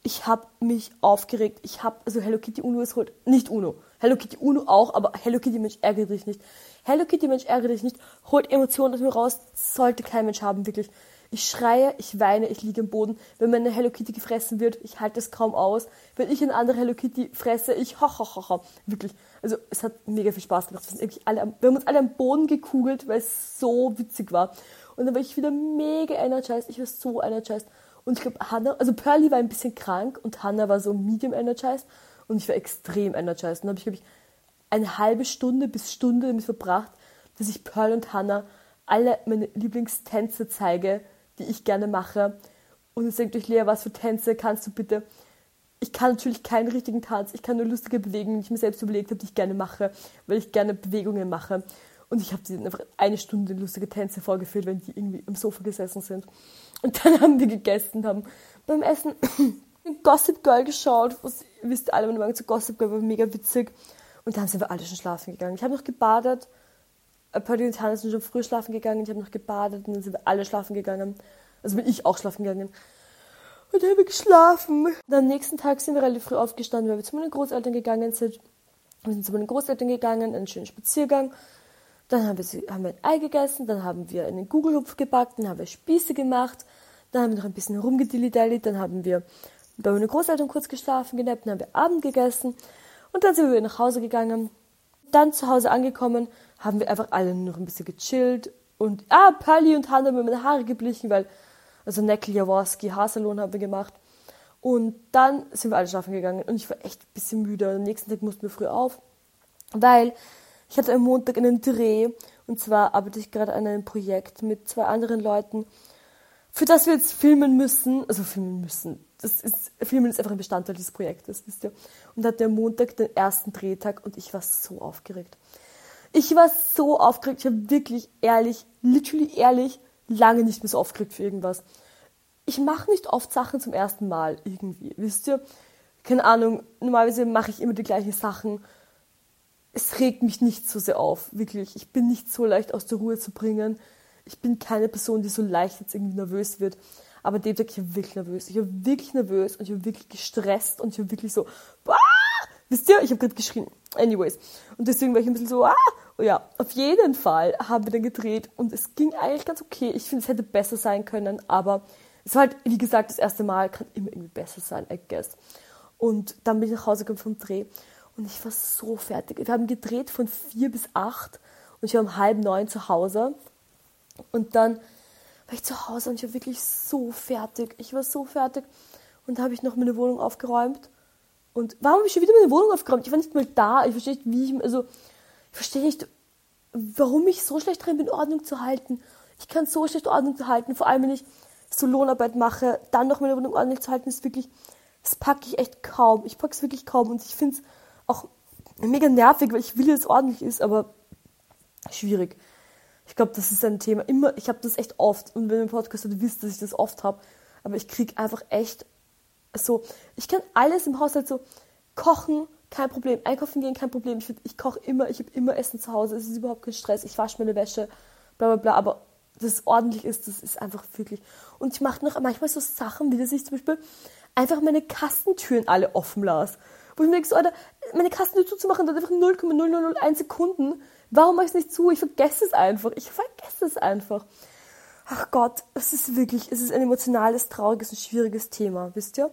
[0.02, 1.60] Ich habe mich aufgeregt.
[1.62, 3.76] Ich habe, also Hello Kitty Uno ist halt nicht Uno.
[3.98, 6.40] Hello Kitty Uno auch, aber Hello Kitty Mensch ärgere dich nicht.
[6.84, 7.96] Hello Kitty Mensch ärgere dich nicht.
[8.30, 9.40] Holt Emotionen aus mir raus.
[9.54, 10.90] Sollte kein Mensch haben, wirklich.
[11.32, 13.18] Ich schreie, ich weine, ich liege im Boden.
[13.38, 15.86] Wenn meine Hello Kitty gefressen wird, ich halte es kaum aus.
[16.16, 18.60] Wenn ich eine andere Hello Kitty fresse, ich ha ha ha.
[18.86, 19.12] Wirklich.
[19.42, 20.90] Also es hat mega viel Spaß gemacht.
[20.90, 24.32] Wir, sind alle am, wir haben uns alle am Boden gekugelt, weil es so witzig
[24.32, 24.52] war.
[25.00, 26.68] Und dann war ich wieder mega energized.
[26.68, 27.66] Ich war so energized.
[28.04, 31.32] Und ich glaube, Hannah, also Pearly war ein bisschen krank und Hannah war so medium
[31.32, 31.86] energized.
[32.28, 33.64] Und ich war extrem energized.
[33.64, 34.02] Und dann habe ich, glaube ich,
[34.68, 36.92] eine halbe Stunde bis Stunde damit verbracht,
[37.38, 38.44] dass ich Pearl und Hannah
[38.84, 41.00] alle meine Lieblingstänze zeige,
[41.38, 42.36] die ich gerne mache.
[42.92, 45.02] Und jetzt denkt euch, Lea, was für Tänze kannst du bitte?
[45.80, 48.82] Ich kann natürlich keinen richtigen Tanz, ich kann nur lustige Bewegungen, die ich mir selbst
[48.82, 49.92] überlegt habe, die ich gerne mache,
[50.26, 51.62] weil ich gerne Bewegungen mache.
[52.10, 55.62] Und ich habe sie einfach eine Stunde lustige Tänze vorgeführt, wenn die irgendwie am Sofa
[55.62, 56.26] gesessen sind.
[56.82, 58.24] Und dann haben wir gegessen, haben
[58.66, 59.14] beim Essen
[60.02, 61.16] Gossip Girl geschaut.
[61.22, 63.72] Was, wisst alle, meine Meinung zu Gossip Girl war mega witzig.
[64.24, 65.54] Und dann sind wir alle schon schlafen gegangen.
[65.54, 66.48] Ich habe noch gebadet
[67.38, 70.14] Paddy und Hannah sind schon früh schlafen gegangen, ich habe noch gebadet und dann sind
[70.14, 71.14] wir alle schlafen gegangen.
[71.62, 72.70] Also bin ich auch schlafen gegangen.
[73.72, 74.86] Und dann habe ich geschlafen.
[74.86, 78.12] Und am nächsten Tag sind wir relativ früh aufgestanden, weil wir zu meinen Großeltern gegangen
[78.12, 78.40] sind.
[79.04, 81.32] Wir sind zu meinen Großeltern gegangen, einen schönen Spaziergang.
[82.10, 85.48] Dann haben wir, haben wir ein Ei gegessen, dann haben wir einen Gugelhupf gebackt, dann
[85.48, 86.66] haben wir Spieße gemacht,
[87.12, 89.22] dann haben wir noch ein bisschen rumgedillidelli, dann haben wir
[89.78, 92.54] bei meinen Großeltern kurz geschlafen, genappt, dann haben wir Abend gegessen
[93.12, 94.50] und dann sind wir nach Hause gegangen.
[95.12, 98.52] Dann zu Hause angekommen, haben wir einfach alle noch ein bisschen gechillt.
[98.78, 101.26] Und, ah, Pali und Hanna haben mir meine Haare geblichen, weil,
[101.84, 103.94] also Neckel Jaworski, Haarsalon haben wir gemacht.
[104.60, 107.70] Und dann sind wir alle schlafen gegangen und ich war echt ein bisschen müde.
[107.70, 109.00] Am nächsten Tag mussten wir früh auf,
[109.72, 110.12] weil
[110.70, 112.08] ich hatte am Montag einen Dreh
[112.46, 115.66] und zwar arbeite ich gerade an einem Projekt mit zwei anderen Leuten,
[116.52, 119.04] für das wir jetzt filmen müssen, also filmen müssen.
[119.20, 121.72] Das ist, filmen ist einfach ein Bestandteil dieses Projektes, wisst ihr.
[122.16, 125.36] Und hatte am Montag den ersten Drehtag und ich war so aufgeregt.
[126.12, 131.12] Ich war so aufgeregt, ich habe wirklich ehrlich, literally ehrlich, lange nicht mehr so aufgeregt
[131.12, 131.62] für irgendwas.
[132.46, 135.40] Ich mache nicht oft Sachen zum ersten Mal irgendwie, wisst ihr?
[136.02, 138.64] Keine Ahnung, normalerweise mache ich immer die gleichen Sachen.
[139.80, 141.74] Es regt mich nicht so sehr auf, wirklich.
[141.74, 143.78] Ich bin nicht so leicht aus der Ruhe zu bringen.
[144.24, 146.76] Ich bin keine Person, die so leicht jetzt irgendwie nervös wird.
[147.22, 148.48] Aber dem Tag, ich war wirklich nervös.
[148.48, 151.46] Ich war wirklich nervös und ich war wirklich gestresst und ich war wirklich so,
[151.84, 151.96] Bah!
[152.68, 153.66] wisst ihr, ich habe gerade geschrien.
[153.96, 154.38] Anyways.
[154.78, 155.74] Und deswegen war ich ein bisschen so, ah,
[156.16, 159.90] oh ja, auf jeden Fall haben wir dann gedreht und es ging eigentlich ganz okay.
[159.90, 161.82] Ich finde, es hätte besser sein können, aber
[162.24, 165.36] es war halt, wie gesagt, das erste Mal, kann immer irgendwie besser sein, I guess.
[165.98, 167.66] Und dann bin ich nach Hause gekommen vom Dreh
[168.20, 169.38] und ich war so fertig.
[169.38, 171.40] Wir haben gedreht von vier bis acht
[171.80, 173.34] und ich war um halb neun zu Hause.
[174.30, 177.74] Und dann war ich zu Hause und ich war wirklich so fertig.
[177.78, 178.64] Ich war so fertig.
[179.26, 180.90] Und da habe ich noch meine Wohnung aufgeräumt
[181.52, 183.06] und warum habe ich schon wieder meine Wohnung aufgeräumt?
[183.06, 183.84] Ich war nicht mal da.
[183.84, 186.06] Ich verstehe nicht, wie ich, also, ich verstehe nicht,
[186.72, 189.02] warum ich so schlecht drin bin, Ordnung zu halten.
[189.38, 191.24] Ich kann so schlecht Ordnung zu halten, vor allem wenn ich
[191.70, 194.48] so Lohnarbeit mache, dann noch meine Wohnung ordentlich zu halten, ist wirklich,
[195.02, 196.24] das packe ich echt kaum.
[196.24, 197.62] Ich packe es wirklich kaum und ich finde es
[198.10, 198.28] auch
[198.78, 200.94] mega nervig, weil ich will, dass es ordentlich ist, aber
[201.90, 202.36] schwierig.
[203.06, 204.02] Ich glaube, das ist ein Thema.
[204.02, 206.78] Immer, ich habe das echt oft und wenn ihr Podcast hört, wisst, dass ich das
[206.78, 207.20] oft habe,
[207.64, 208.86] aber ich kriege einfach echt
[209.56, 209.82] so,
[210.16, 211.40] ich kann alles im Haushalt so
[211.94, 214.18] kochen, kein Problem, einkaufen gehen, kein Problem.
[214.18, 217.04] Ich, ich koche immer, ich habe immer Essen zu Hause, es ist überhaupt kein Stress,
[217.04, 217.88] ich wasche meine Wäsche,
[218.38, 219.02] bla bla bla, aber
[219.40, 221.20] dass es ordentlich ist, das ist einfach wirklich.
[221.58, 223.78] Und ich mache noch manchmal so Sachen, wie dass ich zum Beispiel
[224.34, 226.58] einfach meine Kastentüren alle offen las.
[227.00, 227.54] Wo ich mir so, Alter,
[227.94, 230.82] meine Kastentür zuzumachen, das einfach 0,0001 Sekunden.
[231.10, 231.90] Warum mache ich es nicht zu?
[231.90, 232.92] Ich vergesse es einfach.
[232.94, 234.26] Ich vergesse es einfach.
[235.06, 239.30] ach Gott, es ist wirklich, es ist ein emotionales, trauriges und schwieriges Thema, wisst ihr?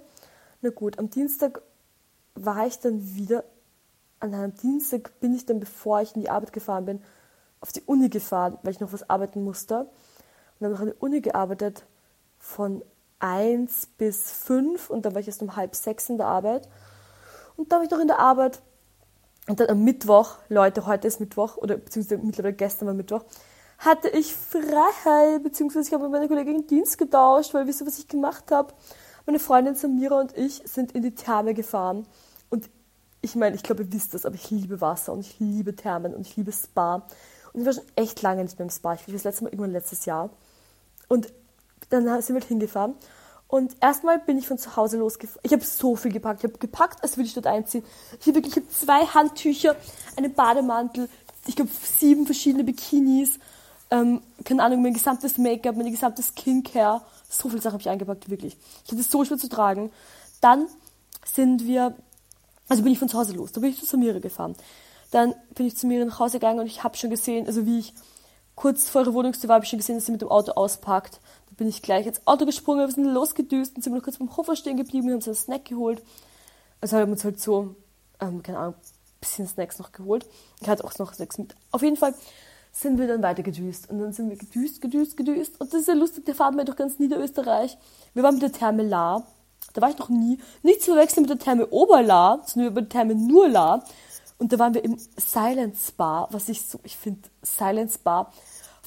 [0.62, 1.62] Na gut, am Dienstag
[2.36, 3.44] war ich dann wieder,
[4.22, 7.04] an einem Dienstag bin ich dann, bevor ich in die Arbeit gefahren bin,
[7.60, 9.80] auf die Uni gefahren, weil ich noch was arbeiten musste.
[9.80, 9.90] Und
[10.62, 11.84] dann habe ich an der Uni gearbeitet
[12.40, 12.82] von
[13.20, 16.70] 1 bis 5 und dann war ich erst um halb sechs in der Arbeit.
[17.58, 18.62] Und dann war ich noch in der Arbeit.
[19.48, 23.24] Und dann am Mittwoch, Leute, heute ist Mittwoch, oder beziehungsweise mittlerweile gestern war Mittwoch,
[23.80, 28.00] hatte ich Freiheit, beziehungsweise ich habe mit meiner Kollegin Dienst getauscht, weil wisst ihr, was
[28.00, 28.74] ich gemacht habe?
[29.26, 32.08] Meine Freundin Samira und ich sind in die Therme gefahren.
[32.50, 32.70] Und
[33.22, 36.14] ich meine, ich glaube, ihr wisst das, aber ich liebe Wasser und ich liebe Thermen
[36.16, 37.04] und ich liebe Spa.
[37.54, 38.94] Und ich war schon echt lange nicht mehr im Spa.
[38.94, 40.30] Ich war das letzte Mal irgendwann letztes Jahr.
[41.08, 41.32] Und
[41.90, 42.96] dann sind wir halt hingefahren.
[43.48, 45.40] Und erstmal bin ich von zu Hause losgefahren.
[45.44, 46.44] Ich habe so viel gepackt.
[46.44, 47.84] Ich habe gepackt, als würde ich dort einziehen.
[48.20, 49.76] Ich habe wirklich ich hab zwei Handtücher,
[50.18, 51.10] einen Bademantel,
[51.46, 53.40] ich glaube sieben verschiedene Bikinis,
[53.90, 57.02] ähm, keine Ahnung, mein gesamtes Make-up, meine gesamte Skincare.
[57.30, 58.58] So viele Sachen habe ich eingepackt, wirklich.
[58.84, 59.92] Ich hatte es so schwer zu tragen.
[60.42, 60.68] Dann
[61.26, 61.96] sind wir,
[62.68, 63.54] also bin ich von zu Hause los.
[63.54, 64.56] Da bin ich zu Samira gefahren.
[65.12, 67.80] Dann bin ich zu mir nach Hause gegangen und ich habe schon gesehen, also wie
[67.80, 67.94] ich
[68.56, 71.22] kurz vor ihrer Wohnungstür war, habe ich schon gesehen, dass sie mit dem Auto auspackt
[71.58, 74.56] bin ich gleich ins Auto gesprungen, wir sind losgedüst und sind noch kurz beim Hofer
[74.56, 76.02] stehen geblieben, wir haben uns einen Snack geholt.
[76.80, 77.76] Also haben wir uns halt so,
[78.20, 80.28] ähm, keine Ahnung, ein bisschen Snacks noch geholt.
[80.62, 81.56] Ich hatte auch noch Snacks mit.
[81.72, 82.14] Auf jeden Fall
[82.72, 83.90] sind wir dann weiter gedüst.
[83.90, 85.60] Und dann sind wir gedüst, gedüst, gedüst.
[85.60, 87.78] Und das ist ja lustig, der fahren wir durch ganz Niederösterreich.
[88.14, 89.26] Wir waren mit der Therme La.
[89.74, 90.38] Da war ich noch nie.
[90.62, 93.84] Nicht zu verwechseln mit der Therme Oberla, sondern mit der Therme nur La.
[94.38, 98.32] Und da waren wir im Silent Spa, was ich so, ich finde, Silent Spa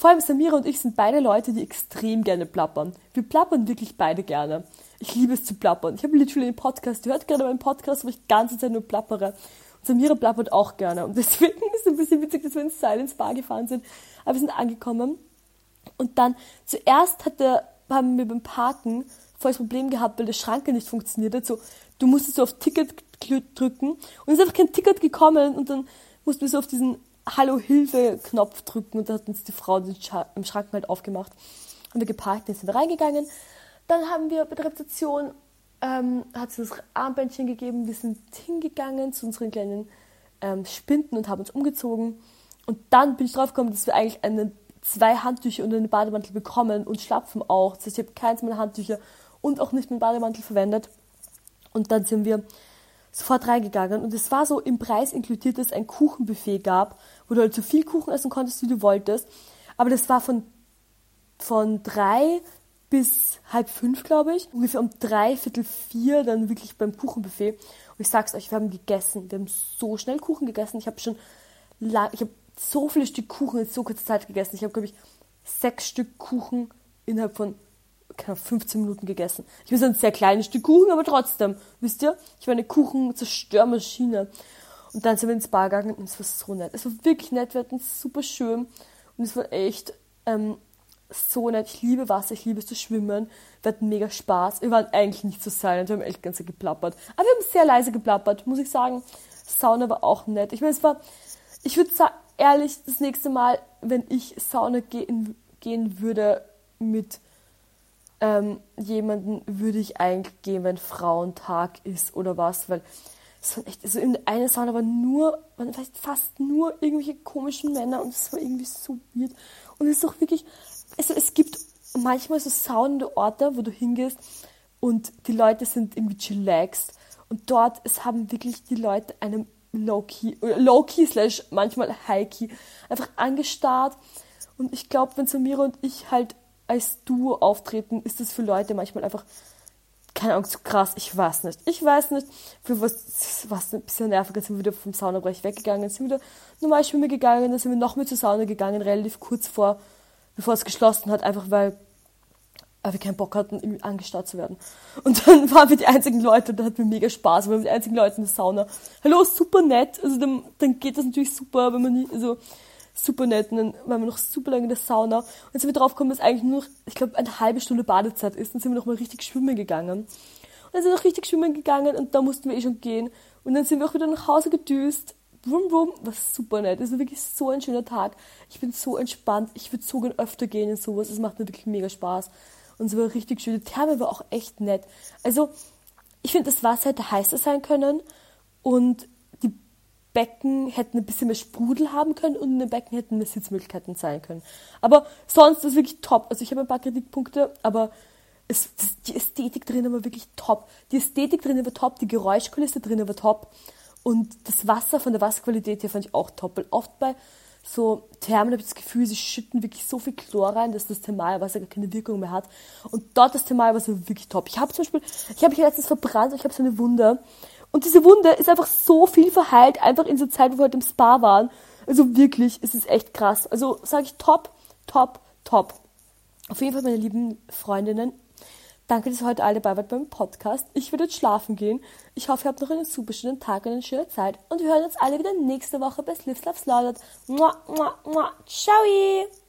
[0.00, 2.94] vor allem Samira und ich sind beide Leute, die extrem gerne plappern.
[3.12, 4.64] Wir plappern wirklich beide gerne.
[4.98, 5.94] Ich liebe es zu plappern.
[5.94, 8.72] Ich habe literally einen Podcast, ihr hört gerade meinen Podcast, wo ich die ganze Zeit
[8.72, 9.34] nur plappere.
[9.34, 11.04] Und Samira plappert auch gerne.
[11.04, 13.84] Und deswegen ist es ein bisschen witzig, dass wir ins Silence Bar gefahren sind.
[14.24, 15.18] Aber wir sind angekommen.
[15.98, 16.34] Und dann,
[16.64, 19.04] zuerst hatte, haben wir beim Parken
[19.38, 21.44] voll das Problem gehabt, weil der Schranke nicht funktioniert hat.
[21.44, 21.58] So,
[21.98, 22.94] du musstest so auf Ticket
[23.54, 23.90] drücken.
[23.90, 25.56] Und es ist einfach kein Ticket gekommen.
[25.56, 25.86] Und dann
[26.24, 30.12] mussten wir so auf diesen Hallo-Hilfe-Knopf drücken und da hat uns die Frau den Sch
[30.34, 31.32] im Schrank halt aufgemacht.
[31.90, 33.26] Haben wir geparkt, dann sind wir reingegangen.
[33.88, 35.32] Dann haben wir bei der Rezeption,
[35.80, 39.88] ähm, hat sie das Armbändchen gegeben, wir sind hingegangen zu unseren kleinen
[40.40, 42.20] ähm, Spinden und haben uns umgezogen.
[42.66, 44.52] Und dann bin ich drauf gekommen, dass wir eigentlich eine,
[44.82, 47.76] zwei Handtücher und einen Bademantel bekommen und Schlapfen auch.
[47.76, 48.98] Das heißt, ich habe keins meiner Handtücher
[49.40, 50.88] und auch nicht meinen Bademantel verwendet.
[51.72, 52.44] Und dann sind wir
[53.12, 57.34] sofort reingegangen und es war so im Preis inkludiert, dass es ein Kuchenbuffet gab, wo
[57.34, 59.28] du halt so viel Kuchen essen konntest, wie du wolltest.
[59.76, 60.44] Aber das war von,
[61.38, 62.40] von drei
[62.88, 64.52] bis halb fünf, glaube ich.
[64.52, 67.52] Ungefähr um drei, viertel vier dann wirklich beim Kuchenbuffet.
[67.52, 69.30] Und ich sag's euch, wir haben gegessen.
[69.30, 70.78] Wir haben so schnell Kuchen gegessen.
[70.78, 71.16] Ich habe schon
[71.78, 74.56] lang, ich habe so viele Stück Kuchen in so kurzer Zeit gegessen.
[74.56, 74.94] Ich habe, glaube ich,
[75.44, 76.68] sechs Stück Kuchen
[77.06, 77.54] innerhalb von
[78.22, 79.44] 15 Minuten gegessen.
[79.66, 84.28] Ich so ein sehr kleines Stück Kuchen, aber trotzdem, wisst ihr, ich war eine Kuchenzerstörmaschine.
[84.92, 86.72] Und dann sind wir ins Bar gegangen und es war so nett.
[86.74, 88.66] Es war wirklich nett, wir hatten es super schön
[89.16, 89.94] und es war echt
[90.26, 90.56] ähm,
[91.10, 91.68] so nett.
[91.68, 93.30] Ich liebe Wasser, ich liebe es zu schwimmen.
[93.62, 94.62] Wir hatten mega Spaß.
[94.62, 96.96] Wir waren eigentlich nicht so silent, wir haben echt ganz geplappert.
[97.16, 99.02] Aber wir haben sehr leise geplappert, muss ich sagen.
[99.46, 100.52] Sauna war auch nett.
[100.52, 101.00] Ich meine, es war,
[101.62, 106.44] ich würde sagen, ehrlich, das nächste Mal, wenn ich Sauna gehen, gehen würde
[106.78, 107.20] mit
[108.20, 112.82] ähm, jemanden würde ich eigentlich gehen, wenn Frauentag ist oder was, weil
[113.40, 117.72] es waren echt, also in einer Sauna waren nur, waren vielleicht fast nur irgendwelche komischen
[117.72, 119.32] Männer und es war irgendwie so weird.
[119.78, 120.44] Und es ist auch wirklich,
[120.98, 121.58] also es gibt
[121.96, 124.18] manchmal so saunende Orte, wo du hingehst
[124.80, 126.92] und die Leute sind irgendwie chillaxed
[127.30, 132.48] und dort, es haben wirklich die Leute einem Low-Key, Low-Key slash manchmal High-Key
[132.90, 133.96] einfach angestarrt
[134.58, 136.36] und ich glaube, wenn Samira und ich halt
[136.70, 139.24] als Duo auftreten, ist das für Leute manchmal einfach,
[140.14, 140.92] keine Ahnung, zu krass.
[140.96, 141.58] Ich weiß nicht.
[141.66, 142.28] Ich weiß nicht.
[142.62, 144.32] Für was, was ein bisschen nervig.
[144.34, 146.20] Dann sind wir wieder vom Saunabereich weggegangen, sind wieder
[146.60, 149.80] normal schwimmen gegangen, dann sind wir noch mit zur Sauna gegangen, relativ kurz vor,
[150.36, 151.76] bevor es geschlossen hat, einfach weil
[152.82, 154.56] wir keinen Bock hatten, irgendwie angestarrt zu werden.
[155.04, 157.70] Und dann waren wir die einzigen Leute, da hatten wir mega Spaß, wir waren die
[157.70, 158.66] einzigen Leute in der Sauna.
[159.04, 160.02] Hallo, super nett.
[160.02, 162.38] Also dann, dann geht das natürlich super, wenn man nicht, also
[163.04, 163.50] super nett.
[163.50, 165.18] Und dann waren wir noch super lange in der Sauna.
[165.18, 168.54] Und sind wir drauf gekommen, dass eigentlich nur, ich glaube, eine halbe Stunde Badezeit ist.
[168.54, 170.00] Dann sind wir noch mal richtig schwimmen gegangen.
[170.00, 170.08] Und
[170.72, 173.10] dann sind wir noch richtig schwimmen gegangen und da mussten wir eh schon gehen.
[173.42, 175.16] Und dann sind wir auch wieder nach Hause gedüst.
[175.42, 176.80] Brum, brum, war super nett.
[176.80, 178.14] Es war wirklich so ein schöner Tag.
[178.50, 179.50] Ich bin so entspannt.
[179.54, 181.10] Ich würde so gern öfter gehen in sowas.
[181.10, 182.30] Es macht mir wirklich mega Spaß.
[182.78, 183.54] Und es war richtig schön.
[183.54, 184.84] Die Therme war auch echt nett.
[185.22, 185.48] Also,
[186.22, 188.02] ich finde, das Wasser hätte heißer sein können.
[188.62, 189.08] Und
[190.12, 193.94] Becken hätten ein bisschen mehr Sprudel haben können und in den Becken hätten mehr Sitzmöglichkeiten
[193.94, 194.42] sein können.
[194.80, 196.26] Aber sonst ist es wirklich top.
[196.30, 197.90] Also ich habe ein paar Kritikpunkte, aber
[198.48, 198.70] es,
[199.06, 200.68] die Ästhetik drin war wirklich top.
[200.90, 203.52] Die Ästhetik drin war top, die Geräuschkulisse drin war top
[204.02, 206.56] und das Wasser von der Wasserqualität hier fand ich auch top.
[206.56, 207.14] Weil oft bei
[207.62, 211.00] so Thermen habe ich das Gefühl, sie schütten wirklich so viel Chlor rein, dass das
[211.00, 212.48] Thermalwasser gar keine Wirkung mehr hat.
[212.90, 214.48] Und dort das Thermalwasser wirklich top.
[214.48, 215.02] Ich habe zum Beispiel,
[215.36, 217.22] ich habe mich letztens verbrannt und ich habe so eine Wunde
[217.72, 220.78] und diese Wunde ist einfach so viel verheilt, einfach in der Zeit, wo wir heute
[220.78, 221.50] im Spa waren.
[221.86, 223.46] Also wirklich, es ist echt krass.
[223.46, 224.50] Also sage ich top,
[224.86, 225.74] top, top.
[226.48, 228.12] Auf jeden Fall, meine lieben Freundinnen,
[228.88, 230.66] danke, dass ihr heute alle dabei wart beim Podcast.
[230.74, 231.80] Ich werde jetzt schlafen gehen.
[232.14, 234.38] Ich hoffe, ihr habt noch einen super schönen Tag und eine schöne Zeit.
[234.48, 237.00] Und wir hören uns alle wieder nächste Woche bei Slips Love Slaughtered.
[237.28, 238.32] Mua, mua, mua.
[238.46, 239.39] Ciao!